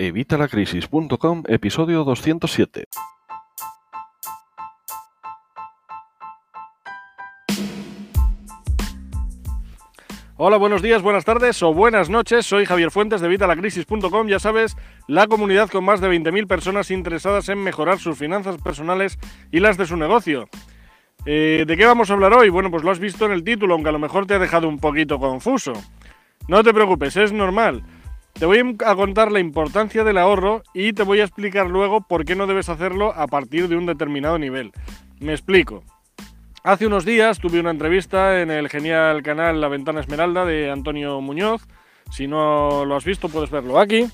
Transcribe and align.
Evitalacrisis.com, 0.00 1.42
episodio 1.48 2.04
207. 2.04 2.84
Hola, 10.36 10.56
buenos 10.56 10.82
días, 10.82 11.02
buenas 11.02 11.24
tardes 11.24 11.60
o 11.64 11.74
buenas 11.74 12.10
noches. 12.10 12.46
Soy 12.46 12.64
Javier 12.64 12.92
Fuentes 12.92 13.20
de 13.20 13.26
Vitalacrisis.com. 13.26 14.28
Ya 14.28 14.38
sabes, 14.38 14.76
la 15.08 15.26
comunidad 15.26 15.68
con 15.68 15.82
más 15.82 16.00
de 16.00 16.08
20.000 16.08 16.46
personas 16.46 16.92
interesadas 16.92 17.48
en 17.48 17.58
mejorar 17.58 17.98
sus 17.98 18.16
finanzas 18.16 18.62
personales 18.62 19.18
y 19.50 19.58
las 19.58 19.76
de 19.78 19.86
su 19.86 19.96
negocio. 19.96 20.48
Eh, 21.26 21.64
¿De 21.66 21.76
qué 21.76 21.84
vamos 21.84 22.08
a 22.10 22.12
hablar 22.14 22.34
hoy? 22.34 22.50
Bueno, 22.50 22.70
pues 22.70 22.84
lo 22.84 22.92
has 22.92 23.00
visto 23.00 23.26
en 23.26 23.32
el 23.32 23.42
título, 23.42 23.74
aunque 23.74 23.88
a 23.88 23.92
lo 23.92 23.98
mejor 23.98 24.26
te 24.26 24.34
ha 24.34 24.38
dejado 24.38 24.68
un 24.68 24.78
poquito 24.78 25.18
confuso. 25.18 25.72
No 26.46 26.62
te 26.62 26.72
preocupes, 26.72 27.16
es 27.16 27.32
normal. 27.32 27.82
Te 28.38 28.46
voy 28.46 28.76
a 28.86 28.94
contar 28.94 29.32
la 29.32 29.40
importancia 29.40 30.04
del 30.04 30.16
ahorro 30.16 30.62
y 30.72 30.92
te 30.92 31.02
voy 31.02 31.18
a 31.18 31.24
explicar 31.24 31.68
luego 31.68 32.02
por 32.02 32.24
qué 32.24 32.36
no 32.36 32.46
debes 32.46 32.68
hacerlo 32.68 33.12
a 33.16 33.26
partir 33.26 33.66
de 33.66 33.74
un 33.74 33.84
determinado 33.84 34.38
nivel. 34.38 34.70
Me 35.18 35.32
explico. 35.32 35.82
Hace 36.62 36.86
unos 36.86 37.04
días 37.04 37.40
tuve 37.40 37.58
una 37.58 37.72
entrevista 37.72 38.40
en 38.40 38.52
el 38.52 38.68
genial 38.68 39.24
canal 39.24 39.60
La 39.60 39.66
Ventana 39.66 39.98
Esmeralda 39.98 40.44
de 40.44 40.70
Antonio 40.70 41.20
Muñoz. 41.20 41.66
Si 42.12 42.28
no 42.28 42.84
lo 42.84 42.94
has 42.94 43.04
visto, 43.04 43.28
puedes 43.28 43.50
verlo 43.50 43.80
aquí. 43.80 44.06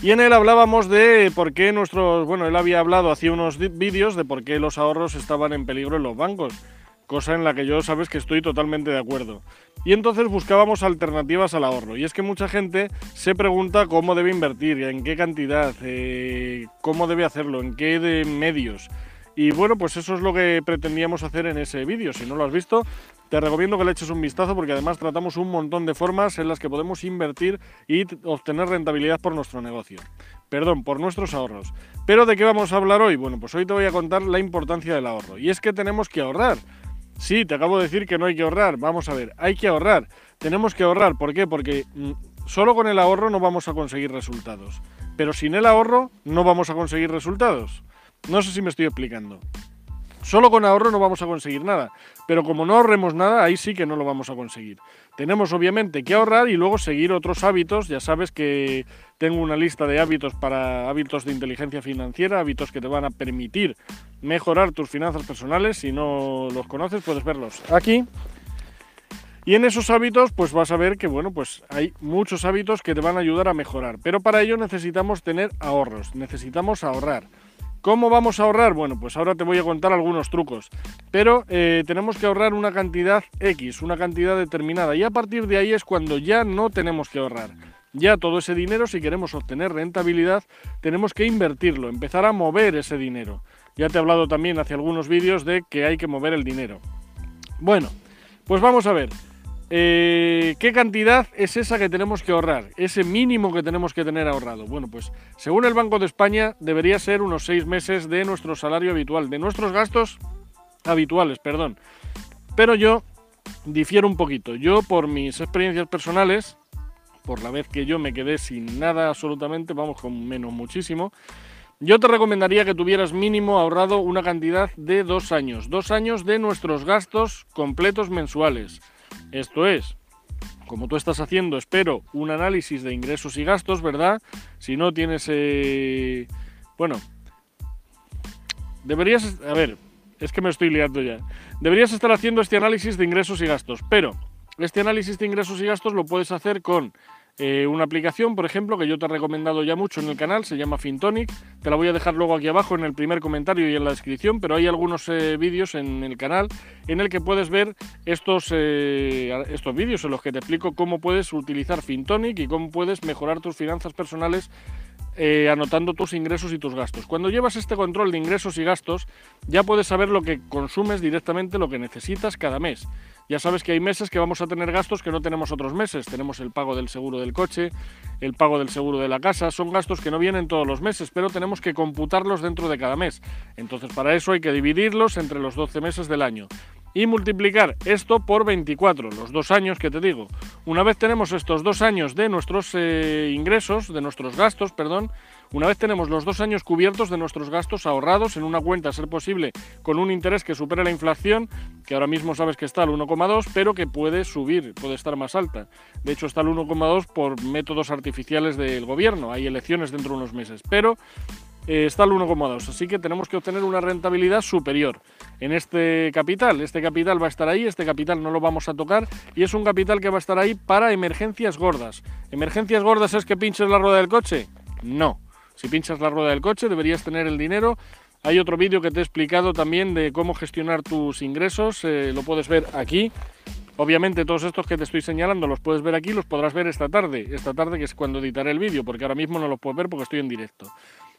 Y 0.00 0.12
en 0.12 0.20
él 0.20 0.32
hablábamos 0.32 0.88
de 0.88 1.30
por 1.34 1.52
qué 1.52 1.72
nuestros. 1.72 2.26
Bueno, 2.26 2.46
él 2.46 2.56
había 2.56 2.80
hablado 2.80 3.10
hace 3.10 3.28
unos 3.28 3.58
vídeos 3.58 4.16
de 4.16 4.24
por 4.24 4.44
qué 4.44 4.58
los 4.58 4.78
ahorros 4.78 5.14
estaban 5.14 5.52
en 5.52 5.66
peligro 5.66 5.98
en 5.98 6.04
los 6.04 6.16
bancos. 6.16 6.54
Cosa 7.06 7.34
en 7.34 7.44
la 7.44 7.54
que 7.54 7.66
yo 7.66 7.82
sabes 7.82 8.08
que 8.08 8.18
estoy 8.18 8.40
totalmente 8.40 8.90
de 8.90 8.98
acuerdo. 8.98 9.42
Y 9.84 9.92
entonces 9.92 10.26
buscábamos 10.26 10.82
alternativas 10.82 11.52
al 11.54 11.64
ahorro. 11.64 11.96
Y 11.96 12.04
es 12.04 12.12
que 12.12 12.22
mucha 12.22 12.48
gente 12.48 12.88
se 13.14 13.34
pregunta 13.34 13.86
cómo 13.86 14.14
debe 14.14 14.30
invertir, 14.30 14.82
en 14.82 15.04
qué 15.04 15.16
cantidad, 15.16 15.74
eh, 15.82 16.66
cómo 16.80 17.06
debe 17.06 17.24
hacerlo, 17.24 17.60
en 17.60 17.74
qué 17.76 18.24
medios. 18.26 18.88
Y 19.36 19.50
bueno, 19.50 19.76
pues 19.76 19.96
eso 19.96 20.14
es 20.14 20.20
lo 20.20 20.32
que 20.32 20.62
pretendíamos 20.64 21.22
hacer 21.22 21.46
en 21.46 21.58
ese 21.58 21.84
vídeo. 21.84 22.12
Si 22.12 22.24
no 22.24 22.36
lo 22.36 22.44
has 22.44 22.52
visto, 22.52 22.82
te 23.28 23.40
recomiendo 23.40 23.76
que 23.76 23.84
le 23.84 23.90
eches 23.90 24.10
un 24.10 24.20
vistazo 24.20 24.54
porque 24.54 24.72
además 24.72 24.98
tratamos 24.98 25.36
un 25.36 25.50
montón 25.50 25.86
de 25.86 25.94
formas 25.94 26.38
en 26.38 26.46
las 26.46 26.60
que 26.60 26.70
podemos 26.70 27.02
invertir 27.02 27.58
y 27.88 28.04
obtener 28.26 28.68
rentabilidad 28.68 29.20
por 29.20 29.34
nuestro 29.34 29.60
negocio. 29.60 29.98
Perdón, 30.48 30.84
por 30.84 31.00
nuestros 31.00 31.34
ahorros. 31.34 31.74
Pero 32.06 32.26
¿de 32.26 32.36
qué 32.36 32.44
vamos 32.44 32.72
a 32.72 32.76
hablar 32.76 33.02
hoy? 33.02 33.16
Bueno, 33.16 33.40
pues 33.40 33.54
hoy 33.56 33.66
te 33.66 33.72
voy 33.72 33.86
a 33.86 33.90
contar 33.90 34.22
la 34.22 34.38
importancia 34.38 34.94
del 34.94 35.06
ahorro. 35.06 35.36
Y 35.36 35.50
es 35.50 35.60
que 35.60 35.72
tenemos 35.72 36.08
que 36.08 36.20
ahorrar. 36.20 36.58
Sí, 37.18 37.44
te 37.44 37.54
acabo 37.54 37.78
de 37.78 37.84
decir 37.84 38.06
que 38.06 38.18
no 38.18 38.26
hay 38.26 38.36
que 38.36 38.42
ahorrar. 38.42 38.76
Vamos 38.76 39.08
a 39.08 39.14
ver, 39.14 39.32
hay 39.36 39.54
que 39.54 39.68
ahorrar. 39.68 40.08
Tenemos 40.38 40.74
que 40.74 40.82
ahorrar. 40.82 41.16
¿Por 41.16 41.32
qué? 41.32 41.46
Porque 41.46 41.84
mm, 41.94 42.12
solo 42.46 42.74
con 42.74 42.86
el 42.86 42.98
ahorro 42.98 43.30
no 43.30 43.40
vamos 43.40 43.68
a 43.68 43.74
conseguir 43.74 44.10
resultados. 44.10 44.82
Pero 45.16 45.32
sin 45.32 45.54
el 45.54 45.66
ahorro 45.66 46.10
no 46.24 46.44
vamos 46.44 46.70
a 46.70 46.74
conseguir 46.74 47.10
resultados. 47.10 47.84
No 48.28 48.42
sé 48.42 48.50
si 48.50 48.62
me 48.62 48.70
estoy 48.70 48.86
explicando. 48.86 49.40
Solo 50.24 50.50
con 50.50 50.64
ahorro 50.64 50.90
no 50.90 50.98
vamos 50.98 51.20
a 51.20 51.26
conseguir 51.26 51.62
nada, 51.64 51.92
pero 52.26 52.42
como 52.44 52.64
no 52.64 52.76
ahorremos 52.76 53.12
nada, 53.12 53.44
ahí 53.44 53.58
sí 53.58 53.74
que 53.74 53.84
no 53.84 53.94
lo 53.94 54.06
vamos 54.06 54.30
a 54.30 54.34
conseguir. 54.34 54.78
Tenemos 55.18 55.52
obviamente 55.52 56.02
que 56.02 56.14
ahorrar 56.14 56.48
y 56.48 56.56
luego 56.56 56.78
seguir 56.78 57.12
otros 57.12 57.44
hábitos. 57.44 57.88
Ya 57.88 58.00
sabes 58.00 58.32
que 58.32 58.86
tengo 59.18 59.36
una 59.36 59.54
lista 59.54 59.86
de 59.86 60.00
hábitos 60.00 60.34
para 60.34 60.88
hábitos 60.88 61.26
de 61.26 61.32
inteligencia 61.32 61.82
financiera, 61.82 62.40
hábitos 62.40 62.72
que 62.72 62.80
te 62.80 62.88
van 62.88 63.04
a 63.04 63.10
permitir 63.10 63.76
mejorar 64.24 64.72
tus 64.72 64.90
finanzas 64.90 65.24
personales. 65.24 65.78
Si 65.78 65.92
no 65.92 66.48
los 66.52 66.66
conoces, 66.66 67.02
puedes 67.04 67.24
verlos 67.24 67.62
aquí. 67.70 68.04
Y 69.46 69.54
en 69.54 69.64
esos 69.66 69.90
hábitos, 69.90 70.32
pues 70.32 70.52
vas 70.52 70.70
a 70.70 70.76
ver 70.76 70.96
que, 70.96 71.06
bueno, 71.06 71.30
pues 71.30 71.62
hay 71.68 71.92
muchos 72.00 72.46
hábitos 72.46 72.80
que 72.80 72.94
te 72.94 73.02
van 73.02 73.18
a 73.18 73.20
ayudar 73.20 73.46
a 73.48 73.54
mejorar. 73.54 73.98
Pero 74.02 74.20
para 74.20 74.40
ello 74.40 74.56
necesitamos 74.56 75.22
tener 75.22 75.50
ahorros, 75.60 76.14
necesitamos 76.14 76.82
ahorrar. 76.82 77.28
¿Cómo 77.82 78.08
vamos 78.08 78.40
a 78.40 78.44
ahorrar? 78.44 78.72
Bueno, 78.72 78.98
pues 78.98 79.18
ahora 79.18 79.34
te 79.34 79.44
voy 79.44 79.58
a 79.58 79.62
contar 79.62 79.92
algunos 79.92 80.30
trucos. 80.30 80.70
Pero 81.10 81.44
eh, 81.48 81.84
tenemos 81.86 82.16
que 82.16 82.24
ahorrar 82.24 82.54
una 82.54 82.72
cantidad 82.72 83.22
X, 83.38 83.82
una 83.82 83.98
cantidad 83.98 84.38
determinada. 84.38 84.96
Y 84.96 85.02
a 85.02 85.10
partir 85.10 85.46
de 85.46 85.58
ahí 85.58 85.74
es 85.74 85.84
cuando 85.84 86.16
ya 86.16 86.44
no 86.44 86.70
tenemos 86.70 87.10
que 87.10 87.18
ahorrar. 87.18 87.50
Ya 87.92 88.16
todo 88.16 88.38
ese 88.38 88.54
dinero, 88.54 88.86
si 88.86 89.02
queremos 89.02 89.34
obtener 89.34 89.74
rentabilidad, 89.74 90.42
tenemos 90.80 91.12
que 91.12 91.26
invertirlo, 91.26 91.90
empezar 91.90 92.24
a 92.24 92.32
mover 92.32 92.74
ese 92.74 92.96
dinero. 92.96 93.42
Ya 93.76 93.88
te 93.88 93.98
he 93.98 94.00
hablado 94.00 94.28
también 94.28 94.58
hace 94.58 94.74
algunos 94.74 95.08
vídeos 95.08 95.44
de 95.44 95.62
que 95.68 95.84
hay 95.84 95.96
que 95.96 96.06
mover 96.06 96.32
el 96.32 96.44
dinero. 96.44 96.80
Bueno, 97.58 97.88
pues 98.44 98.60
vamos 98.60 98.86
a 98.86 98.92
ver. 98.92 99.08
Eh, 99.70 100.54
¿Qué 100.58 100.72
cantidad 100.72 101.26
es 101.34 101.56
esa 101.56 101.78
que 101.78 101.88
tenemos 101.88 102.22
que 102.22 102.32
ahorrar? 102.32 102.70
Ese 102.76 103.02
mínimo 103.02 103.52
que 103.52 103.62
tenemos 103.62 103.92
que 103.94 104.04
tener 104.04 104.28
ahorrado. 104.28 104.66
Bueno, 104.66 104.88
pues 104.88 105.10
según 105.36 105.64
el 105.64 105.74
Banco 105.74 105.98
de 105.98 106.06
España 106.06 106.54
debería 106.60 106.98
ser 106.98 107.22
unos 107.22 107.44
seis 107.44 107.66
meses 107.66 108.08
de 108.08 108.24
nuestro 108.24 108.54
salario 108.54 108.92
habitual, 108.92 109.30
de 109.30 109.38
nuestros 109.38 109.72
gastos 109.72 110.18
habituales, 110.84 111.38
perdón. 111.38 111.78
Pero 112.54 112.74
yo 112.74 113.02
difiero 113.64 114.06
un 114.06 114.16
poquito. 114.16 114.54
Yo 114.54 114.82
por 114.82 115.08
mis 115.08 115.40
experiencias 115.40 115.88
personales, 115.88 116.56
por 117.24 117.42
la 117.42 117.50
vez 117.50 117.66
que 117.68 117.86
yo 117.86 117.98
me 117.98 118.12
quedé 118.12 118.38
sin 118.38 118.78
nada 118.78 119.08
absolutamente, 119.08 119.72
vamos 119.72 120.00
con 120.00 120.28
menos 120.28 120.52
muchísimo, 120.52 121.12
yo 121.80 121.98
te 121.98 122.08
recomendaría 122.08 122.64
que 122.64 122.74
tuvieras 122.74 123.12
mínimo 123.12 123.58
ahorrado 123.58 123.98
una 123.98 124.22
cantidad 124.22 124.70
de 124.76 125.04
dos 125.04 125.32
años. 125.32 125.68
Dos 125.68 125.90
años 125.90 126.24
de 126.24 126.38
nuestros 126.38 126.84
gastos 126.84 127.46
completos 127.52 128.10
mensuales. 128.10 128.80
Esto 129.32 129.66
es, 129.66 129.96
como 130.66 130.88
tú 130.88 130.96
estás 130.96 131.20
haciendo, 131.20 131.58
espero, 131.58 132.02
un 132.12 132.30
análisis 132.30 132.82
de 132.82 132.92
ingresos 132.92 133.36
y 133.36 133.44
gastos, 133.44 133.82
¿verdad? 133.82 134.20
Si 134.58 134.76
no 134.76 134.92
tienes... 134.92 135.26
Eh, 135.28 136.26
bueno, 136.78 137.00
deberías... 138.84 139.40
A 139.42 139.54
ver, 139.54 139.76
es 140.20 140.32
que 140.32 140.40
me 140.40 140.50
estoy 140.50 140.70
liando 140.70 141.02
ya. 141.02 141.18
Deberías 141.60 141.92
estar 141.92 142.12
haciendo 142.12 142.40
este 142.40 142.56
análisis 142.56 142.96
de 142.96 143.04
ingresos 143.04 143.40
y 143.42 143.46
gastos, 143.46 143.80
pero 143.90 144.12
este 144.58 144.80
análisis 144.80 145.18
de 145.18 145.26
ingresos 145.26 145.60
y 145.60 145.66
gastos 145.66 145.92
lo 145.92 146.04
puedes 146.04 146.32
hacer 146.32 146.62
con 146.62 146.92
eh, 147.36 147.66
una 147.66 147.82
aplicación, 147.82 148.36
por 148.36 148.46
ejemplo, 148.46 148.78
que 148.78 148.86
yo 148.86 148.96
te 148.96 149.06
he 149.06 149.08
recomendado 149.08 149.64
ya 149.64 149.74
mucho 149.74 150.00
en 150.00 150.08
el 150.08 150.16
canal, 150.16 150.44
se 150.44 150.56
llama 150.56 150.78
Fintonic. 150.78 151.32
Te 151.60 151.68
la 151.68 151.74
voy 151.74 151.88
a 151.88 151.92
dejar 151.92 152.14
luego 152.14 152.36
aquí 152.36 152.46
abajo 152.46 152.76
en 152.76 152.84
el 152.84 152.94
primer 152.94 153.18
comentario 153.18 153.68
y 153.68 153.74
en 153.74 153.82
la 153.82 153.90
descripción, 153.90 154.40
pero 154.40 154.54
hay 154.54 154.68
algunos 154.68 155.08
eh, 155.08 155.36
vídeos 155.36 155.74
en 155.74 156.04
el 156.04 156.16
canal 156.16 156.46
en 156.86 157.00
el 157.00 157.08
que 157.08 157.20
puedes 157.20 157.50
ver 157.50 157.74
estos, 158.06 158.52
eh, 158.52 159.32
estos 159.48 159.74
vídeos 159.74 160.04
en 160.04 160.12
los 160.12 160.22
que 160.22 160.30
te 160.30 160.38
explico 160.38 160.76
cómo 160.76 161.00
puedes 161.00 161.32
utilizar 161.32 161.82
Fintonic 161.82 162.38
y 162.38 162.46
cómo 162.46 162.70
puedes 162.70 163.02
mejorar 163.04 163.40
tus 163.40 163.56
finanzas 163.56 163.92
personales 163.94 164.48
anotando 165.50 165.94
tus 165.94 166.12
ingresos 166.12 166.52
y 166.52 166.58
tus 166.58 166.74
gastos. 166.74 167.06
Cuando 167.06 167.30
llevas 167.30 167.56
este 167.56 167.76
control 167.76 168.12
de 168.12 168.18
ingresos 168.18 168.58
y 168.58 168.64
gastos, 168.64 169.06
ya 169.46 169.62
puedes 169.62 169.86
saber 169.86 170.08
lo 170.08 170.22
que 170.22 170.40
consumes 170.48 171.00
directamente, 171.00 171.58
lo 171.58 171.68
que 171.68 171.78
necesitas 171.78 172.36
cada 172.36 172.58
mes. 172.58 172.88
Ya 173.28 173.38
sabes 173.38 173.62
que 173.62 173.72
hay 173.72 173.80
meses 173.80 174.10
que 174.10 174.18
vamos 174.18 174.42
a 174.42 174.46
tener 174.46 174.70
gastos 174.70 175.02
que 175.02 175.10
no 175.10 175.22
tenemos 175.22 175.50
otros 175.50 175.72
meses. 175.72 176.04
Tenemos 176.04 176.40
el 176.40 176.50
pago 176.50 176.76
del 176.76 176.88
seguro 176.88 177.20
del 177.20 177.32
coche, 177.32 177.70
el 178.20 178.34
pago 178.34 178.58
del 178.58 178.68
seguro 178.68 178.98
de 178.98 179.08
la 179.08 179.18
casa. 179.18 179.50
Son 179.50 179.70
gastos 179.70 180.02
que 180.02 180.10
no 180.10 180.18
vienen 180.18 180.46
todos 180.46 180.66
los 180.66 180.82
meses, 180.82 181.10
pero 181.10 181.30
tenemos 181.30 181.62
que 181.62 181.72
computarlos 181.72 182.42
dentro 182.42 182.68
de 182.68 182.76
cada 182.76 182.96
mes. 182.96 183.22
Entonces 183.56 183.92
para 183.94 184.14
eso 184.14 184.32
hay 184.32 184.40
que 184.40 184.52
dividirlos 184.52 185.16
entre 185.16 185.40
los 185.40 185.54
12 185.54 185.80
meses 185.80 186.06
del 186.06 186.20
año 186.20 186.48
y 186.94 187.06
multiplicar 187.06 187.76
esto 187.84 188.20
por 188.20 188.44
24, 188.44 189.10
los 189.10 189.32
dos 189.32 189.50
años 189.50 189.78
que 189.78 189.90
te 189.90 190.00
digo. 190.00 190.28
Una 190.64 190.82
vez 190.82 190.96
tenemos 190.96 191.32
estos 191.32 191.62
dos 191.62 191.82
años 191.82 192.14
de 192.14 192.28
nuestros 192.28 192.70
eh, 192.74 193.32
ingresos, 193.34 193.92
de 193.92 194.00
nuestros 194.00 194.36
gastos, 194.36 194.72
perdón, 194.72 195.10
una 195.52 195.68
vez 195.68 195.78
tenemos 195.78 196.08
los 196.08 196.24
dos 196.24 196.40
años 196.40 196.64
cubiertos 196.64 197.10
de 197.10 197.16
nuestros 197.16 197.48
gastos 197.48 197.86
ahorrados 197.86 198.36
en 198.36 198.42
una 198.42 198.60
cuenta, 198.60 198.88
a 198.88 198.92
ser 198.92 199.08
posible, 199.08 199.52
con 199.82 199.98
un 199.98 200.10
interés 200.10 200.42
que 200.42 200.54
supere 200.54 200.82
la 200.82 200.90
inflación, 200.90 201.48
que 201.86 201.94
ahora 201.94 202.06
mismo 202.06 202.34
sabes 202.34 202.56
que 202.56 202.64
está 202.64 202.82
al 202.82 202.88
1,2, 202.88 203.46
pero 203.54 203.72
que 203.72 203.86
puede 203.86 204.24
subir, 204.24 204.74
puede 204.74 204.94
estar 204.94 205.14
más 205.14 205.36
alta. 205.36 205.68
De 206.02 206.12
hecho, 206.12 206.26
está 206.26 206.40
al 206.40 206.48
1,2 206.48 207.06
por 207.06 207.40
métodos 207.44 207.90
artificiales 207.90 208.56
del 208.56 208.84
gobierno. 208.84 209.30
Hay 209.30 209.46
elecciones 209.46 209.92
dentro 209.92 210.10
de 210.10 210.16
unos 210.16 210.32
meses, 210.32 210.60
pero 210.68 210.96
eh, 211.66 211.86
está 211.86 212.02
al 212.04 212.10
1,2. 212.10 212.68
Así 212.68 212.86
que 212.86 212.98
tenemos 212.98 213.28
que 213.28 213.36
obtener 213.36 213.64
una 213.64 213.80
rentabilidad 213.80 214.42
superior 214.42 215.00
en 215.40 215.52
este 215.52 216.10
capital. 216.12 216.60
Este 216.60 216.82
capital 216.82 217.20
va 217.20 217.26
a 217.26 217.30
estar 217.30 217.48
ahí, 217.48 217.66
este 217.66 217.84
capital 217.84 218.22
no 218.22 218.30
lo 218.30 218.40
vamos 218.40 218.68
a 218.68 218.74
tocar 218.74 219.08
y 219.34 219.42
es 219.42 219.54
un 219.54 219.64
capital 219.64 220.00
que 220.00 220.10
va 220.10 220.16
a 220.16 220.18
estar 220.18 220.38
ahí 220.38 220.54
para 220.54 220.92
emergencias 220.92 221.58
gordas. 221.58 222.02
¿Emergencias 222.30 222.82
gordas 222.82 223.14
es 223.14 223.24
que 223.24 223.36
pinches 223.36 223.68
la 223.68 223.78
rueda 223.78 223.98
del 223.98 224.08
coche? 224.08 224.48
No. 224.82 225.20
Si 225.54 225.68
pinchas 225.68 226.00
la 226.00 226.10
rueda 226.10 226.30
del 226.30 226.40
coche 226.40 226.68
deberías 226.68 227.04
tener 227.04 227.26
el 227.26 227.38
dinero. 227.38 227.78
Hay 228.22 228.38
otro 228.38 228.56
vídeo 228.56 228.80
que 228.80 228.90
te 228.90 229.00
he 229.00 229.02
explicado 229.02 229.52
también 229.52 229.94
de 229.94 230.10
cómo 230.12 230.34
gestionar 230.34 230.82
tus 230.82 231.20
ingresos, 231.20 231.84
eh, 231.84 232.10
lo 232.14 232.22
puedes 232.22 232.48
ver 232.48 232.66
aquí. 232.72 233.12
Obviamente 233.76 234.24
todos 234.24 234.44
estos 234.44 234.66
que 234.66 234.76
te 234.76 234.84
estoy 234.84 235.02
señalando 235.02 235.46
los 235.46 235.60
puedes 235.60 235.82
ver 235.82 235.94
aquí, 235.94 236.12
los 236.12 236.24
podrás 236.24 236.54
ver 236.54 236.66
esta 236.68 236.88
tarde, 236.88 237.26
esta 237.32 237.52
tarde 237.52 237.76
que 237.76 237.84
es 237.84 237.94
cuando 237.94 238.20
editaré 238.20 238.52
el 238.52 238.58
vídeo, 238.58 238.84
porque 238.84 239.04
ahora 239.04 239.16
mismo 239.16 239.38
no 239.38 239.48
los 239.48 239.58
puedes 239.58 239.76
ver 239.76 239.88
porque 239.88 240.04
estoy 240.04 240.20
en 240.20 240.28
directo. 240.28 240.70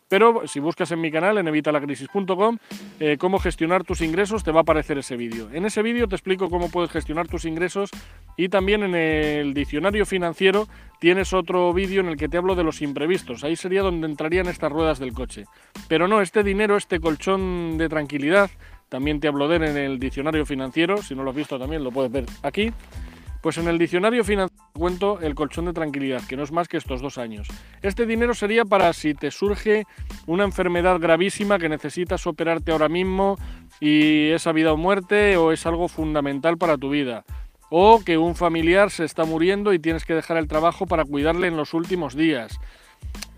Pero 0.07 0.47
si 0.47 0.59
buscas 0.59 0.91
en 0.91 1.01
mi 1.01 1.11
canal, 1.11 1.37
en 1.39 1.47
evitalacrisis.com, 1.47 2.57
eh, 2.99 3.17
cómo 3.17 3.39
gestionar 3.39 3.83
tus 3.83 4.01
ingresos, 4.01 4.43
te 4.43 4.51
va 4.51 4.59
a 4.59 4.61
aparecer 4.61 4.97
ese 4.99 5.17
vídeo. 5.17 5.49
En 5.51 5.65
ese 5.65 5.81
vídeo 5.81 6.07
te 6.07 6.15
explico 6.15 6.49
cómo 6.49 6.69
puedes 6.69 6.91
gestionar 6.91 7.27
tus 7.27 7.45
ingresos 7.45 7.89
y 8.37 8.49
también 8.49 8.83
en 8.83 8.93
el 8.93 9.53
diccionario 9.53 10.05
financiero 10.05 10.67
tienes 10.99 11.33
otro 11.33 11.73
vídeo 11.73 12.01
en 12.01 12.09
el 12.09 12.17
que 12.17 12.29
te 12.29 12.37
hablo 12.37 12.53
de 12.55 12.63
los 12.63 12.81
imprevistos. 12.81 13.43
Ahí 13.43 13.55
sería 13.55 13.81
donde 13.81 14.07
entrarían 14.07 14.47
estas 14.47 14.71
ruedas 14.71 14.99
del 14.99 15.13
coche. 15.13 15.45
Pero 15.87 16.07
no, 16.07 16.21
este 16.21 16.43
dinero, 16.43 16.77
este 16.77 16.99
colchón 16.99 17.77
de 17.77 17.89
tranquilidad, 17.89 18.51
también 18.89 19.19
te 19.19 19.27
hablo 19.27 19.47
de 19.47 19.55
él 19.57 19.63
en 19.63 19.77
el 19.77 19.99
diccionario 19.99 20.45
financiero. 20.45 20.97
Si 21.01 21.15
no 21.15 21.23
lo 21.23 21.31
has 21.31 21.35
visto 21.35 21.57
también 21.57 21.83
lo 21.83 21.91
puedes 21.91 22.11
ver 22.11 22.25
aquí. 22.43 22.71
Pues 23.41 23.57
en 23.57 23.67
el 23.67 23.77
diccionario 23.77 24.23
financiero 24.23 24.64
cuento 24.75 25.19
el 25.21 25.35
colchón 25.35 25.65
de 25.65 25.73
tranquilidad, 25.73 26.21
que 26.27 26.35
no 26.35 26.43
es 26.43 26.51
más 26.51 26.67
que 26.67 26.77
estos 26.77 27.01
dos 27.01 27.17
años. 27.17 27.47
Este 27.81 28.05
dinero 28.05 28.33
sería 28.33 28.65
para 28.65 28.91
si 28.93 29.13
te 29.13 29.31
surge 29.31 29.85
una 30.27 30.43
enfermedad 30.43 30.99
gravísima 30.99 31.57
que 31.57 31.69
necesitas 31.69 32.27
operarte 32.27 32.71
ahora 32.71 32.89
mismo 32.89 33.37
y 33.79 34.29
es 34.29 34.45
a 34.47 34.51
vida 34.51 34.73
o 34.73 34.77
muerte 34.77 35.37
o 35.37 35.51
es 35.51 35.65
algo 35.65 35.87
fundamental 35.87 36.57
para 36.57 36.77
tu 36.77 36.89
vida. 36.89 37.23
O 37.69 38.03
que 38.03 38.17
un 38.17 38.35
familiar 38.35 38.91
se 38.91 39.05
está 39.05 39.23
muriendo 39.23 39.73
y 39.73 39.79
tienes 39.79 40.05
que 40.05 40.13
dejar 40.13 40.37
el 40.37 40.47
trabajo 40.47 40.85
para 40.85 41.05
cuidarle 41.05 41.47
en 41.47 41.57
los 41.57 41.73
últimos 41.73 42.15
días. 42.15 42.59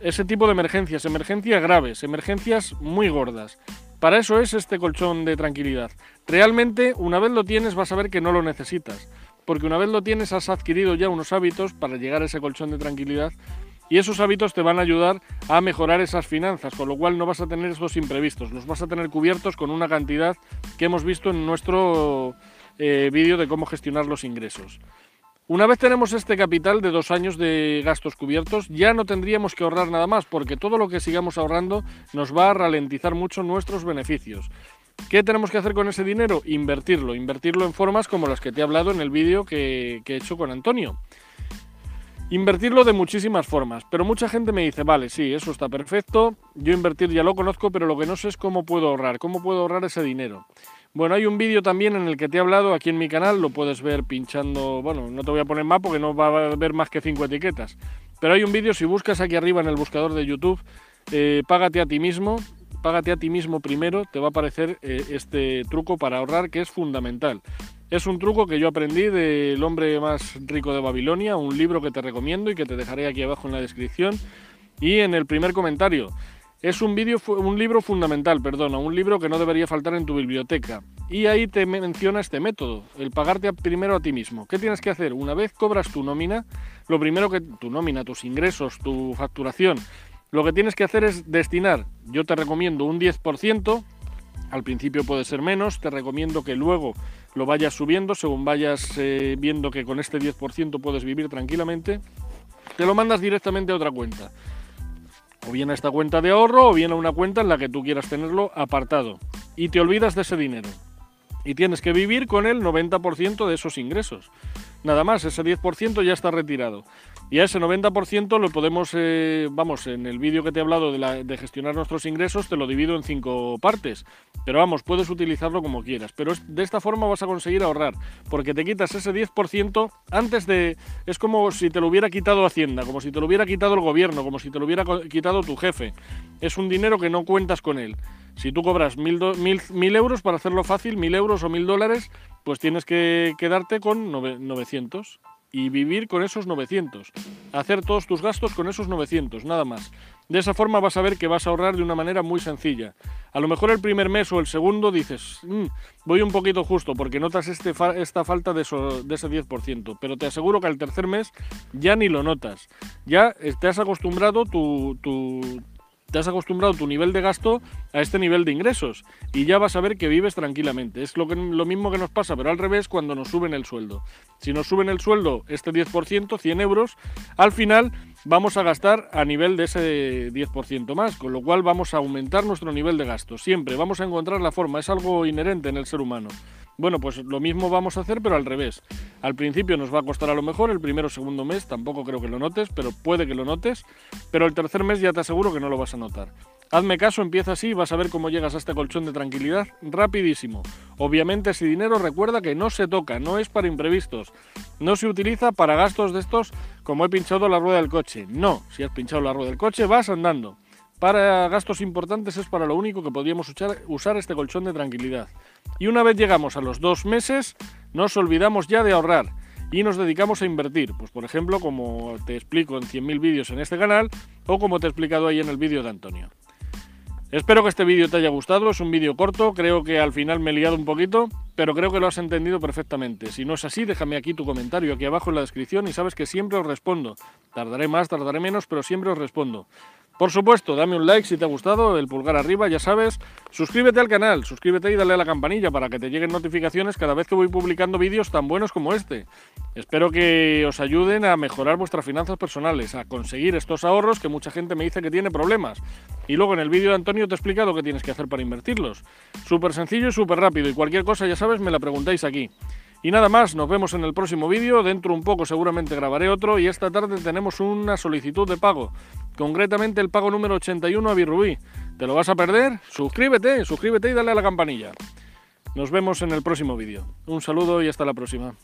Ese 0.02 0.26
tipo 0.26 0.48
de 0.48 0.54
emergencias, 0.54 1.06
emergencias 1.06 1.62
graves, 1.62 2.04
emergencias 2.04 2.74
muy 2.82 3.10
gordas. 3.10 3.60
Para 4.00 4.18
eso 4.18 4.40
es 4.40 4.54
este 4.54 4.80
colchón 4.80 5.24
de 5.26 5.38
tranquilidad. 5.38 5.92
Realmente, 6.28 6.94
una 6.98 7.20
vez 7.20 7.32
lo 7.32 7.44
tienes, 7.44 7.74
vas 7.74 7.92
a 7.92 7.96
ver 7.96 8.10
que 8.10 8.22
no 8.22 8.32
lo 8.32 8.44
necesitas 8.44 9.08
porque 9.48 9.66
una 9.66 9.78
vez 9.78 9.88
lo 9.88 10.04
tienes 10.04 10.34
has 10.34 10.50
adquirido 10.50 10.94
ya 10.94 11.08
unos 11.08 11.32
hábitos 11.32 11.74
para 11.74 11.96
llegar 11.96 12.22
a 12.22 12.26
ese 12.26 12.42
colchón 12.42 12.70
de 12.70 12.78
tranquilidad 12.78 13.32
y 13.90 13.98
esos 13.98 14.20
hábitos 14.20 14.54
te 14.54 14.62
van 14.62 14.78
a 14.78 14.82
ayudar 14.82 15.22
a 15.48 15.62
mejorar 15.62 16.02
esas 16.02 16.28
finanzas, 16.28 16.76
con 16.76 16.90
lo 16.90 16.98
cual 16.98 17.18
no 17.18 17.26
vas 17.26 17.40
a 17.40 17.48
tener 17.48 17.72
estos 17.72 17.96
imprevistos, 17.96 18.52
los 18.52 18.66
vas 18.66 18.82
a 18.82 18.88
tener 18.88 19.10
cubiertos 19.10 19.56
con 19.56 19.72
una 19.72 19.88
cantidad 19.88 20.36
que 20.78 20.86
hemos 20.86 21.06
visto 21.06 21.30
en 21.30 21.46
nuestro 21.46 22.36
eh, 22.78 23.10
vídeo 23.14 23.38
de 23.38 23.48
cómo 23.48 23.66
gestionar 23.66 24.06
los 24.06 24.26
ingresos. 24.26 24.82
Una 25.48 25.66
vez 25.66 25.80
tenemos 25.80 26.12
este 26.12 26.36
capital 26.36 26.82
de 26.82 26.92
dos 26.92 27.10
años 27.10 27.38
de 27.38 27.82
gastos 27.86 28.18
cubiertos, 28.18 28.68
ya 28.68 28.94
no 28.94 29.06
tendríamos 29.06 29.56
que 29.56 29.64
ahorrar 29.64 29.90
nada 29.90 30.06
más, 30.06 30.26
porque 30.26 30.58
todo 30.58 30.78
lo 30.78 30.90
que 30.90 31.00
sigamos 31.00 31.38
ahorrando 31.38 31.86
nos 32.12 32.36
va 32.36 32.50
a 32.50 32.54
ralentizar 32.54 33.16
mucho 33.16 33.44
nuestros 33.44 33.86
beneficios. 33.86 34.50
¿Qué 35.10 35.24
tenemos 35.24 35.52
que 35.52 35.58
hacer 35.58 35.74
con 35.74 35.88
ese 35.88 36.04
dinero? 36.04 36.42
Invertirlo, 36.46 37.16
invertirlo 37.16 37.66
en 37.66 37.72
formas 37.72 38.10
como 38.10 38.28
las 38.28 38.42
que 38.42 38.52
te 38.52 38.60
he 38.60 38.64
hablado 38.64 38.92
en 38.92 39.00
el 39.00 39.10
vídeo 39.10 39.46
que, 39.46 40.02
he 40.06 40.16
hecho 40.16 40.36
con 40.36 40.52
Antonio. 40.52 41.00
Invertirlo 42.30 42.84
de 42.84 42.92
muchísimas 42.92 43.48
formas, 43.48 43.86
pero 43.90 44.04
mucha 44.04 44.28
gente 44.28 44.52
me 44.52 44.64
dice, 44.64 44.84
vale, 44.84 45.08
sí, 45.08 45.34
eso 45.34 45.52
está 45.52 45.70
perfecto, 45.70 46.36
yo 46.56 46.74
invertir 46.74 47.10
ya 47.10 47.24
lo 47.24 47.36
conozco, 47.36 47.72
pero 47.72 47.86
lo 47.86 47.98
que 47.98 48.06
no 48.06 48.18
sé 48.18 48.28
es 48.28 48.36
cómo 48.36 48.66
puedo 48.66 48.90
ahorrar, 48.90 49.18
cómo 49.18 49.42
puedo 49.42 49.62
ahorrar 49.62 49.86
ese 49.86 50.04
dinero. 50.04 50.46
Bueno, 50.94 51.16
hay 51.16 51.26
un 51.26 51.38
vídeo 51.38 51.62
también 51.62 51.96
en 51.96 52.10
el 52.10 52.18
que 52.18 52.28
te 52.28 52.36
he 52.36 52.42
hablado 52.42 52.74
aquí 52.74 52.90
en 52.90 52.98
mi 52.98 53.08
canal, 53.08 53.40
lo 53.40 53.50
puedes 53.50 53.82
ver 53.82 54.04
pinchando, 54.04 54.82
bueno, 54.82 55.10
no 55.10 55.24
te 55.24 55.32
voy 55.32 55.40
a 55.40 55.46
poner 55.46 55.64
más 55.64 55.80
porque 55.80 56.00
no 56.00 56.14
va 56.14 56.28
a 56.28 56.52
haber 56.52 56.74
más 56.74 56.90
que 56.90 57.00
cinco 57.00 57.24
etiquetas, 57.24 57.78
pero 58.20 58.34
hay 58.34 58.44
un 58.44 58.52
vídeo, 58.52 58.74
si 58.74 58.84
buscas 58.84 59.22
aquí 59.22 59.38
arriba 59.38 59.62
en 59.62 59.68
el 59.68 59.76
buscador 59.76 60.14
de 60.14 60.26
YouTube, 60.26 60.60
eh, 61.14 61.44
págate 61.48 61.80
a 61.80 61.86
ti 61.86 62.00
mismo, 62.00 62.38
págate 62.82 63.12
a 63.12 63.18
ti 63.18 63.30
mismo 63.30 63.60
primero, 63.60 64.04
te 64.12 64.20
va 64.20 64.28
a 64.28 64.30
aparecer 64.30 64.78
eh, 64.82 65.04
este 65.10 65.64
truco 65.70 65.98
para 65.98 66.18
ahorrar 66.18 66.50
que 66.50 66.62
es 66.62 66.70
fundamental. 66.70 67.42
Es 67.90 68.06
un 68.06 68.20
truco 68.20 68.48
que 68.48 68.60
yo 68.60 68.68
aprendí 68.68 69.04
del 69.04 69.64
hombre 69.64 70.00
más 70.00 70.38
rico 70.46 70.74
de 70.74 70.82
Babilonia, 70.82 71.38
un 71.38 71.58
libro 71.58 71.82
que 71.82 71.92
te 71.92 72.02
recomiendo 72.02 72.52
y 72.52 72.56
que 72.56 72.66
te 72.66 72.76
dejaré 72.76 73.08
aquí 73.08 73.24
abajo 73.24 73.48
en 73.48 73.54
la 73.54 73.62
descripción 73.62 74.14
y 74.82 75.00
en 75.00 75.14
el 75.14 75.26
primer 75.26 75.54
comentario. 75.54 76.10
Es 76.62 76.82
un, 76.82 76.96
vídeo, 76.96 77.22
un 77.28 77.60
libro 77.60 77.82
fundamental, 77.82 78.42
perdona, 78.42 78.80
un 78.80 78.96
libro 78.96 79.20
que 79.20 79.30
no 79.30 79.38
debería 79.38 79.68
faltar 79.68 79.94
en 79.94 80.08
tu 80.08 80.16
biblioteca. 80.16 80.82
Y 81.08 81.28
ahí 81.28 81.48
te 81.48 81.66
menciona 81.68 82.20
este 82.20 82.40
método, 82.40 82.84
el 82.98 83.12
pagarte 83.12 83.54
primero 83.54 83.96
a 83.96 84.00
ti 84.00 84.12
mismo. 84.12 84.48
¿Qué 84.48 84.58
tienes 84.58 84.82
que 84.82 84.90
hacer? 84.90 85.14
Una 85.14 85.36
vez 85.36 85.54
cobras 85.54 85.90
tu 85.90 86.04
nómina, 86.04 86.46
lo 86.88 87.00
primero 87.00 87.30
que 87.30 87.42
tu 87.42 87.70
nómina, 87.70 88.04
tus 88.04 88.26
ingresos, 88.26 88.80
tu 88.80 89.14
facturación, 89.14 89.78
lo 90.32 90.44
que 90.44 90.54
tienes 90.54 90.76
que 90.76 90.84
hacer 90.84 91.04
es 91.04 91.32
destinar, 91.32 91.86
yo 92.06 92.24
te 92.24 92.36
recomiendo 92.36 92.86
un 92.86 93.00
10%, 93.00 93.84
al 94.52 94.64
principio 94.64 95.04
puede 95.04 95.24
ser 95.24 95.42
menos, 95.42 95.80
te 95.80 95.90
recomiendo 95.90 96.44
que 96.44 96.56
luego 96.56 96.94
lo 97.36 97.46
vayas 97.46 97.74
subiendo 97.74 98.16
según 98.16 98.46
vayas 98.46 98.98
eh, 98.98 99.36
viendo 99.38 99.72
que 99.72 99.86
con 99.86 100.00
este 100.00 100.20
10% 100.20 100.82
puedes 100.82 101.04
vivir 101.04 101.30
tranquilamente, 101.30 102.00
te 102.76 102.86
lo 102.86 102.96
mandas 102.96 103.22
directamente 103.22 103.72
a 103.72 103.76
otra 103.76 103.92
cuenta. 103.92 104.32
O 105.48 105.52
bien 105.52 105.70
a 105.70 105.74
esta 105.74 105.92
cuenta 105.92 106.22
de 106.22 106.32
ahorro 106.32 106.70
o 106.70 106.74
bien 106.74 106.92
a 106.92 106.96
una 106.96 107.12
cuenta 107.12 107.42
en 107.42 107.48
la 107.48 107.58
que 107.58 107.70
tú 107.70 107.84
quieras 107.84 108.10
tenerlo 108.10 108.52
apartado. 108.54 109.20
Y 109.56 109.70
te 109.70 109.80
olvidas 109.80 110.14
de 110.16 110.22
ese 110.22 110.36
dinero. 110.36 110.68
Y 111.46 111.56
tienes 111.56 111.82
que 111.82 111.94
vivir 111.94 112.28
con 112.28 112.46
el 112.46 112.62
90% 112.62 113.48
de 113.48 113.56
esos 113.56 113.78
ingresos. 113.78 114.30
Nada 114.84 115.04
más, 115.04 115.24
ese 115.24 115.44
10% 115.44 116.04
ya 116.04 116.14
está 116.14 116.32
retirado. 116.32 116.84
Y 117.30 117.40
a 117.40 117.44
ese 117.44 117.60
90% 117.60 118.40
lo 118.40 118.50
podemos, 118.50 118.92
eh, 118.94 119.50
vamos, 119.52 119.86
en 119.88 120.06
el 120.06 120.18
vídeo 120.18 120.44
que 120.44 120.54
te 120.54 120.60
he 120.60 120.62
hablado 120.62 120.94
de, 120.94 121.38
gestionar 121.38 121.76
nuestros 121.76 122.06
ingresos, 122.06 122.48
te 122.48 122.56
lo 122.56 122.68
divido 122.68 122.96
en 122.96 123.04
cinco 123.04 123.58
partes. 123.60 124.06
Pero 124.46 124.60
vamos, 124.60 124.82
puedes 124.84 125.10
utilizarlo 125.10 125.62
como 125.62 125.84
quieras. 125.84 126.14
Pero 126.14 126.32
de 126.48 126.64
esta 126.64 126.80
forma 126.80 127.06
vas 127.06 127.24
a 127.24 127.26
conseguir 127.26 127.64
ahorrar, 127.64 127.96
porque 128.30 128.54
te 128.54 128.64
quitas 128.64 128.96
ese 128.96 129.14
10% 129.14 129.92
antes 130.10 130.48
de... 130.48 130.78
Es 131.06 131.20
como 131.20 131.52
si 131.52 131.70
te 131.70 131.82
lo 131.82 131.88
hubiera 131.88 132.10
quitado 132.10 132.46
Hacienda, 132.46 132.86
como 132.86 133.02
si 133.02 133.12
te 133.12 133.20
lo 133.20 133.26
hubiera 133.26 133.46
quitado 133.46 133.74
el 133.74 133.82
gobierno, 133.82 134.24
como 134.24 134.40
si 134.40 134.50
te 134.50 134.60
lo 134.60 134.66
hubiera 134.66 134.86
quitado 135.10 135.42
tu 135.42 135.58
jefe. 135.58 135.94
Es 136.40 136.58
un 136.58 136.70
dinero 136.70 136.98
que 136.98 137.10
no 137.10 137.26
cuentas 137.26 137.62
con 137.62 137.78
él. 137.78 137.98
Si 138.38 138.54
tú 138.54 138.62
cobras 138.62 138.96
mil, 138.96 139.96
euros, 139.96 140.22
para 140.22 140.38
hacerlo 140.38 140.64
fácil, 140.64 140.96
mil 140.96 141.14
euros 141.14 141.44
o 141.44 141.50
mil 141.50 141.66
dólares, 141.66 142.10
pues 142.46 142.60
tienes 142.60 142.86
que 142.86 143.34
quedarte 143.38 143.82
con 143.82 144.12
900 144.12 145.20
y 145.58 145.70
vivir 145.70 146.08
con 146.08 146.22
esos 146.22 146.46
900. 146.46 147.12
Hacer 147.52 147.82
todos 147.82 148.06
tus 148.06 148.22
gastos 148.22 148.54
con 148.54 148.68
esos 148.68 148.88
900, 148.88 149.44
nada 149.44 149.66
más. 149.66 149.92
De 150.30 150.38
esa 150.38 150.54
forma 150.54 150.80
vas 150.80 150.98
a 150.98 151.02
ver 151.02 151.18
que 151.18 151.26
vas 151.26 151.48
a 151.48 151.50
ahorrar 151.50 151.76
de 151.76 151.82
una 151.82 151.96
manera 151.96 152.22
muy 152.22 152.40
sencilla. 152.40 152.94
A 153.34 153.40
lo 153.40 153.48
mejor 153.48 153.72
el 153.72 153.82
primer 153.82 154.08
mes 154.08 154.32
o 154.32 154.40
el 154.40 154.46
segundo 154.46 154.92
dices, 154.92 155.40
mm, 155.42 155.66
voy 156.06 156.22
un 156.22 156.30
poquito 156.30 156.64
justo 156.64 156.94
porque 156.94 157.20
notas 157.20 157.48
este 157.48 157.74
esta 157.96 158.24
falta 158.24 158.54
de, 158.54 158.62
ese 158.62 158.76
10%, 158.76 159.98
pero 160.00 160.16
te 160.16 160.28
aseguro 160.28 160.62
que 160.62 160.68
al 160.68 160.78
tercer 160.78 161.08
mes 161.08 161.32
ya 161.74 161.96
ni 161.96 162.08
lo 162.08 162.22
notas. 162.22 162.70
Ya 163.08 163.34
te 163.60 163.68
has 163.68 163.80
acostumbrado 163.80 164.46
tu, 164.46 164.96
tu, 165.02 165.42
te 166.12 166.20
has 166.20 166.28
acostumbrado 166.28 166.74
tu 166.74 166.88
nivel 166.88 167.14
de 167.14 167.22
gasto 167.22 167.62
a 167.94 168.02
este 168.02 168.20
nivel 168.20 168.46
de 168.46 168.52
ingresos 168.52 169.04
y 169.34 169.46
ya 169.46 169.58
vas 169.58 169.76
a 169.76 169.82
ver 169.82 169.98
que 169.98 170.08
vives 170.08 170.36
tranquilamente. 170.36 171.04
Es 171.04 171.18
lo, 171.18 171.26
mismo 171.26 171.92
que 171.92 171.98
nos 171.98 172.10
pasa, 172.10 172.36
pero 172.36 172.50
al 172.50 172.58
revés 172.58 172.88
cuando 172.88 173.16
nos 173.16 173.28
suben 173.28 173.54
el 173.54 173.66
sueldo. 173.66 174.04
Si 174.40 174.54
nos 174.54 174.68
suben 174.68 174.90
el 174.90 175.00
sueldo 175.00 175.44
este 175.48 175.72
10%, 175.72 176.40
100 176.40 176.62
euros, 176.62 176.98
al 177.36 177.52
final 177.52 177.92
vamos 178.26 178.58
a 178.58 178.64
gastar 178.64 179.10
a 179.12 179.26
nivel 179.26 179.58
de 179.58 179.66
ese 179.66 180.32
10% 180.32 180.96
más, 180.96 181.18
con 181.18 181.34
lo 181.34 181.42
cual 181.42 181.64
vamos 181.64 181.94
a 181.94 181.98
aumentar 181.98 182.46
nuestro 182.46 182.72
nivel 182.72 182.98
de 182.98 183.06
gasto. 183.06 183.38
Siempre 183.38 183.76
vamos 183.76 184.00
a 184.00 184.06
encontrar 184.06 184.42
la 184.42 184.52
forma, 184.52 184.80
es 184.80 184.90
algo 184.90 185.26
inherente 185.26 185.70
en 185.70 185.78
el 185.78 185.86
ser 185.86 186.02
humano. 186.02 186.30
Bueno, 186.80 187.00
pues 187.00 187.18
lo 187.18 187.40
mismo 187.40 187.72
vamos 187.72 187.98
a 187.98 188.02
hacer, 188.02 188.22
pero 188.22 188.36
al 188.36 188.46
revés. 188.46 188.84
Al 189.24 189.34
principio 189.34 189.78
nos 189.78 189.92
va 189.92 190.00
a 190.00 190.04
costar 190.04 190.30
a 190.30 190.36
lo 190.36 190.44
mejor 190.44 190.70
el 190.70 190.80
primero 190.80 191.08
o 191.08 191.10
segundo 191.10 191.44
mes, 191.44 191.68
tampoco 191.68 192.04
creo 192.04 192.22
que 192.22 192.28
lo 192.28 192.38
notes, 192.38 192.70
pero 192.76 192.92
puede 192.92 193.26
que 193.26 193.34
lo 193.34 193.46
notes, 193.46 193.84
pero 194.32 194.46
el 194.46 194.54
tercer 194.54 194.84
mes 194.84 195.00
ya 195.00 195.12
te 195.12 195.22
aseguro 195.22 195.52
que 195.52 195.60
no 195.60 195.70
lo 195.70 195.78
vas 195.80 195.96
a 195.96 195.98
notar. 195.98 196.32
Hazme 196.70 196.98
caso, 196.98 197.24
empieza 197.24 197.54
así 197.54 197.70
y 197.70 197.74
vas 197.74 197.92
a 197.94 197.96
ver 197.96 198.10
cómo 198.10 198.30
llegas 198.30 198.54
a 198.54 198.60
este 198.60 198.76
colchón 198.76 199.06
de 199.06 199.12
tranquilidad 199.12 199.68
rapidísimo. 199.82 200.62
Obviamente 200.98 201.50
ese 201.50 201.66
dinero 201.66 201.98
recuerda 201.98 202.42
que 202.42 202.54
no 202.54 202.70
se 202.70 202.88
toca, 202.88 203.18
no 203.18 203.40
es 203.40 203.50
para 203.50 203.68
imprevistos, 203.68 204.32
no 204.80 204.96
se 204.98 205.08
utiliza 205.08 205.52
para 205.54 205.76
gastos 205.76 206.14
de 206.14 206.20
estos 206.20 206.52
como 206.84 207.06
he 207.06 207.10
pinchado 207.10 207.50
la 207.50 207.58
rueda 207.58 207.78
del 207.78 207.90
coche. 207.90 208.28
No, 208.30 208.62
si 208.70 208.84
has 208.84 208.92
pinchado 208.92 209.22
la 209.22 209.34
rueda 209.34 209.50
del 209.50 209.58
coche 209.58 209.88
vas 209.88 210.10
andando. 210.10 210.58
Para 211.00 211.48
gastos 211.48 211.82
importantes 211.82 212.38
es 212.38 212.48
para 212.48 212.66
lo 212.66 212.74
único 212.74 213.04
que 213.04 213.12
podríamos 213.12 213.54
usar, 213.88 214.18
este 214.18 214.34
colchón 214.34 214.64
de 214.64 214.74
tranquilidad. 214.74 215.28
Y 215.78 215.86
una 215.86 216.02
vez 216.02 216.18
llegamos 216.18 216.58
a 216.58 216.62
los 216.62 216.80
dos 216.80 217.06
meses, 217.06 217.56
nos 217.94 218.18
olvidamos 218.18 218.68
ya 218.68 218.84
de 218.84 218.94
ahorrar 218.94 219.28
y 219.72 219.84
nos 219.84 219.96
dedicamos 219.96 220.42
a 220.42 220.48
invertir. 220.48 220.94
Pues 220.98 221.12
por 221.12 221.24
ejemplo, 221.24 221.60
como 221.60 222.16
te 222.26 222.36
explico 222.36 222.78
en 222.78 222.84
100.000 222.84 223.20
vídeos 223.20 223.52
en 223.52 223.60
este 223.60 223.78
canal 223.78 224.10
o 224.48 224.58
como 224.58 224.80
te 224.80 224.88
he 224.88 224.90
explicado 224.90 225.28
ahí 225.28 225.40
en 225.40 225.50
el 225.50 225.58
vídeo 225.58 225.84
de 225.84 225.90
Antonio. 225.90 226.30
Espero 227.30 227.62
que 227.62 227.70
este 227.70 227.84
vídeo 227.84 228.08
te 228.10 228.18
haya 228.18 228.30
gustado, 228.30 228.70
es 228.70 228.80
un 228.80 228.90
vídeo 228.90 229.16
corto, 229.18 229.54
creo 229.54 229.84
que 229.84 230.00
al 230.00 230.14
final 230.14 230.40
me 230.40 230.52
he 230.52 230.54
liado 230.54 230.76
un 230.76 230.86
poquito, 230.86 231.28
pero 231.56 231.76
creo 231.76 231.92
que 231.92 232.00
lo 232.00 232.08
has 232.08 232.18
entendido 232.18 232.62
perfectamente. 232.62 233.34
Si 233.34 233.44
no 233.44 233.56
es 233.56 233.66
así, 233.66 233.84
déjame 233.84 234.16
aquí 234.16 234.34
tu 234.34 234.46
comentario, 234.46 234.94
aquí 234.94 235.04
abajo 235.04 235.30
en 235.30 235.36
la 235.36 235.42
descripción 235.42 235.90
y 235.90 235.94
sabes 235.94 236.16
que 236.16 236.26
siempre 236.26 236.58
os 236.58 236.66
respondo. 236.66 237.16
Tardaré 237.54 237.90
más, 237.90 238.08
tardaré 238.08 238.40
menos, 238.40 238.66
pero 238.66 238.82
siempre 238.82 239.12
os 239.12 239.18
respondo. 239.18 239.68
Por 240.18 240.32
supuesto, 240.32 240.76
dame 240.76 240.96
un 240.96 241.06
like 241.06 241.28
si 241.28 241.38
te 241.38 241.46
ha 241.46 241.48
gustado, 241.48 242.00
el 242.00 242.08
pulgar 242.08 242.36
arriba, 242.36 242.68
ya 242.68 242.80
sabes. 242.80 243.20
Suscríbete 243.52 244.00
al 244.00 244.08
canal, 244.08 244.46
suscríbete 244.46 244.92
y 244.92 244.96
dale 244.96 245.14
a 245.14 245.18
la 245.18 245.26
campanilla 245.26 245.70
para 245.70 245.90
que 245.90 246.00
te 246.00 246.10
lleguen 246.10 246.32
notificaciones 246.32 246.98
cada 246.98 247.14
vez 247.14 247.28
que 247.28 247.36
voy 247.36 247.48
publicando 247.50 248.00
vídeos 248.00 248.32
tan 248.32 248.48
buenos 248.48 248.72
como 248.72 248.94
este. 248.94 249.28
Espero 249.76 250.10
que 250.10 250.66
os 250.68 250.80
ayuden 250.80 251.24
a 251.24 251.38
mejorar 251.38 251.78
vuestras 251.78 252.04
finanzas 252.04 252.38
personales, 252.38 252.96
a 252.96 253.06
conseguir 253.06 253.56
estos 253.56 253.84
ahorros 253.84 254.20
que 254.20 254.28
mucha 254.28 254.50
gente 254.50 254.74
me 254.74 254.86
dice 254.86 255.04
que 255.04 255.12
tiene 255.12 255.30
problemas. 255.30 255.84
Y 256.28 256.36
luego 256.36 256.56
en 256.56 256.62
el 256.62 256.70
vídeo 256.70 256.90
de 256.90 256.96
Antonio 256.96 257.28
te 257.28 257.36
he 257.36 257.38
explicado 257.38 257.76
qué 257.76 257.84
tienes 257.84 258.02
que 258.02 258.10
hacer 258.10 258.28
para 258.28 258.42
invertirlos. 258.42 259.04
Súper 259.46 259.74
sencillo 259.74 260.08
y 260.08 260.12
súper 260.12 260.40
rápido 260.40 260.68
y 260.68 260.74
cualquier 260.74 261.04
cosa 261.04 261.28
ya 261.28 261.36
sabes 261.36 261.62
me 261.62 261.70
la 261.70 261.80
preguntáis 261.80 262.24
aquí. 262.24 262.50
Y 263.04 263.12
nada 263.12 263.30
más, 263.30 263.56
nos 263.56 263.70
vemos 263.70 263.94
en 263.94 264.04
el 264.04 264.14
próximo 264.14 264.48
vídeo, 264.50 264.84
dentro 264.84 265.14
un 265.14 265.24
poco 265.24 265.46
seguramente 265.46 265.96
grabaré 265.96 266.30
otro 266.30 266.60
y 266.60 266.68
esta 266.68 266.90
tarde 266.90 267.18
tenemos 267.18 267.60
una 267.60 267.96
solicitud 267.96 268.48
de 268.48 268.58
pago, 268.58 268.92
concretamente 269.38 270.02
el 270.02 270.10
pago 270.10 270.32
número 270.32 270.56
81 270.56 271.10
a 271.10 271.14
Birrubí. 271.14 271.58
¿Te 271.98 272.08
lo 272.08 272.16
vas 272.16 272.30
a 272.30 272.36
perder? 272.36 272.80
Suscríbete, 272.90 273.66
suscríbete 273.66 274.10
y 274.10 274.14
dale 274.14 274.32
a 274.32 274.36
la 274.36 274.44
campanilla. 274.44 274.92
Nos 275.76 275.92
vemos 275.92 276.22
en 276.24 276.32
el 276.32 276.42
próximo 276.42 276.76
vídeo. 276.76 277.06
Un 277.28 277.42
saludo 277.42 277.84
y 277.84 277.88
hasta 277.88 278.04
la 278.04 278.14
próxima. 278.14 278.56